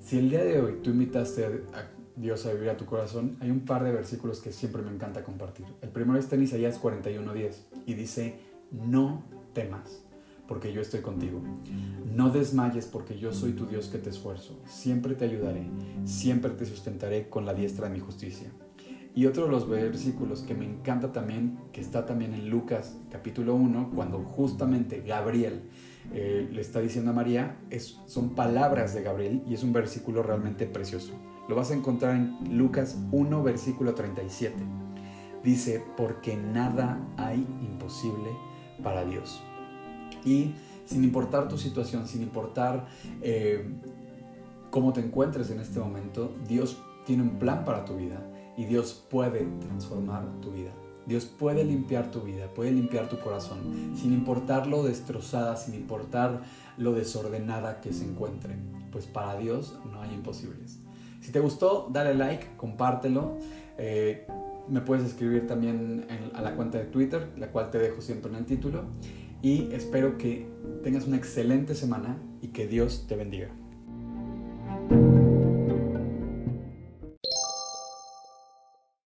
Si 0.00 0.18
el 0.18 0.30
día 0.30 0.42
de 0.42 0.60
hoy 0.60 0.78
tú 0.82 0.90
invitaste 0.90 1.44
a 1.44 1.90
Dios 2.16 2.46
a 2.46 2.52
vivir 2.54 2.70
a 2.70 2.76
tu 2.76 2.86
corazón, 2.86 3.36
hay 3.40 3.50
un 3.50 3.60
par 3.60 3.84
de 3.84 3.92
versículos 3.92 4.40
que 4.40 4.50
siempre 4.50 4.80
me 4.82 4.90
encanta 4.90 5.22
compartir. 5.22 5.66
El 5.82 5.90
primero 5.90 6.18
está 6.18 6.36
en 6.36 6.44
Isaías 6.44 6.80
41:10 6.82 7.54
y 7.84 7.94
dice, 7.94 8.40
no 8.72 9.22
temas, 9.52 10.02
porque 10.48 10.72
yo 10.72 10.80
estoy 10.80 11.00
contigo. 11.00 11.42
No 12.14 12.30
desmayes, 12.30 12.86
porque 12.86 13.18
yo 13.18 13.32
soy 13.34 13.52
tu 13.52 13.66
Dios 13.66 13.88
que 13.88 13.98
te 13.98 14.08
esfuerzo. 14.08 14.58
Siempre 14.66 15.14
te 15.14 15.26
ayudaré, 15.26 15.66
siempre 16.06 16.50
te 16.52 16.64
sustentaré 16.64 17.28
con 17.28 17.44
la 17.44 17.52
diestra 17.52 17.88
de 17.88 17.94
mi 17.94 18.00
justicia. 18.00 18.50
Y 19.14 19.26
otro 19.26 19.44
de 19.44 19.50
los 19.50 19.68
versículos 19.68 20.40
que 20.40 20.54
me 20.54 20.64
encanta 20.64 21.12
también, 21.12 21.58
que 21.72 21.82
está 21.82 22.06
también 22.06 22.32
en 22.32 22.48
Lucas 22.48 22.96
capítulo 23.10 23.54
1, 23.54 23.90
cuando 23.94 24.20
justamente 24.20 25.02
Gabriel 25.02 25.62
eh, 26.12 26.48
le 26.50 26.60
está 26.60 26.80
diciendo 26.80 27.12
a 27.12 27.14
María, 27.14 27.58
es, 27.70 27.98
son 28.06 28.34
palabras 28.34 28.94
de 28.94 29.02
Gabriel 29.02 29.42
y 29.46 29.54
es 29.54 29.62
un 29.62 29.72
versículo 29.72 30.22
realmente 30.22 30.66
precioso. 30.66 31.12
Lo 31.48 31.56
vas 31.56 31.70
a 31.70 31.74
encontrar 31.74 32.16
en 32.16 32.56
Lucas 32.56 32.98
1, 33.12 33.42
versículo 33.42 33.94
37. 33.94 34.54
Dice, 35.42 35.82
porque 35.96 36.36
nada 36.36 37.00
hay 37.16 37.46
imposible 37.62 38.30
para 38.82 39.04
Dios. 39.04 39.40
Y 40.24 40.54
sin 40.84 41.04
importar 41.04 41.48
tu 41.48 41.56
situación, 41.56 42.06
sin 42.06 42.22
importar 42.22 42.86
eh, 43.22 43.68
cómo 44.70 44.92
te 44.92 45.00
encuentres 45.00 45.50
en 45.50 45.60
este 45.60 45.78
momento, 45.78 46.34
Dios 46.46 46.82
tiene 47.06 47.22
un 47.22 47.38
plan 47.38 47.64
para 47.64 47.84
tu 47.84 47.96
vida 47.96 48.20
y 48.56 48.64
Dios 48.64 49.06
puede 49.08 49.46
transformar 49.60 50.40
tu 50.40 50.50
vida. 50.52 50.72
Dios 51.06 51.24
puede 51.26 51.64
limpiar 51.64 52.10
tu 52.10 52.20
vida, 52.20 52.48
puede 52.54 52.70
limpiar 52.72 53.08
tu 53.08 53.18
corazón, 53.18 53.58
sin 53.96 54.12
importar 54.12 54.66
lo 54.66 54.82
destrozada, 54.82 55.56
sin 55.56 55.74
importar 55.74 56.42
lo 56.76 56.92
desordenada 56.92 57.80
que 57.80 57.92
se 57.92 58.04
encuentre. 58.04 58.56
Pues 58.92 59.06
para 59.06 59.36
Dios 59.36 59.78
no 59.90 60.02
hay 60.02 60.14
imposibles. 60.14 60.80
Si 61.20 61.32
te 61.32 61.40
gustó, 61.40 61.88
dale 61.92 62.14
like, 62.14 62.56
compártelo. 62.56 63.38
Eh, 63.78 64.26
me 64.68 64.80
puedes 64.80 65.04
escribir 65.04 65.46
también 65.46 66.06
a 66.34 66.42
la 66.42 66.54
cuenta 66.54 66.78
de 66.78 66.84
Twitter, 66.84 67.28
la 67.36 67.50
cual 67.50 67.70
te 67.70 67.78
dejo 67.78 68.00
siempre 68.00 68.30
en 68.30 68.38
el 68.38 68.46
título. 68.46 68.84
Y 69.42 69.72
espero 69.72 70.16
que 70.18 70.46
tengas 70.82 71.06
una 71.06 71.16
excelente 71.16 71.74
semana 71.74 72.18
y 72.40 72.48
que 72.48 72.66
Dios 72.66 73.06
te 73.08 73.16
bendiga. 73.16 73.48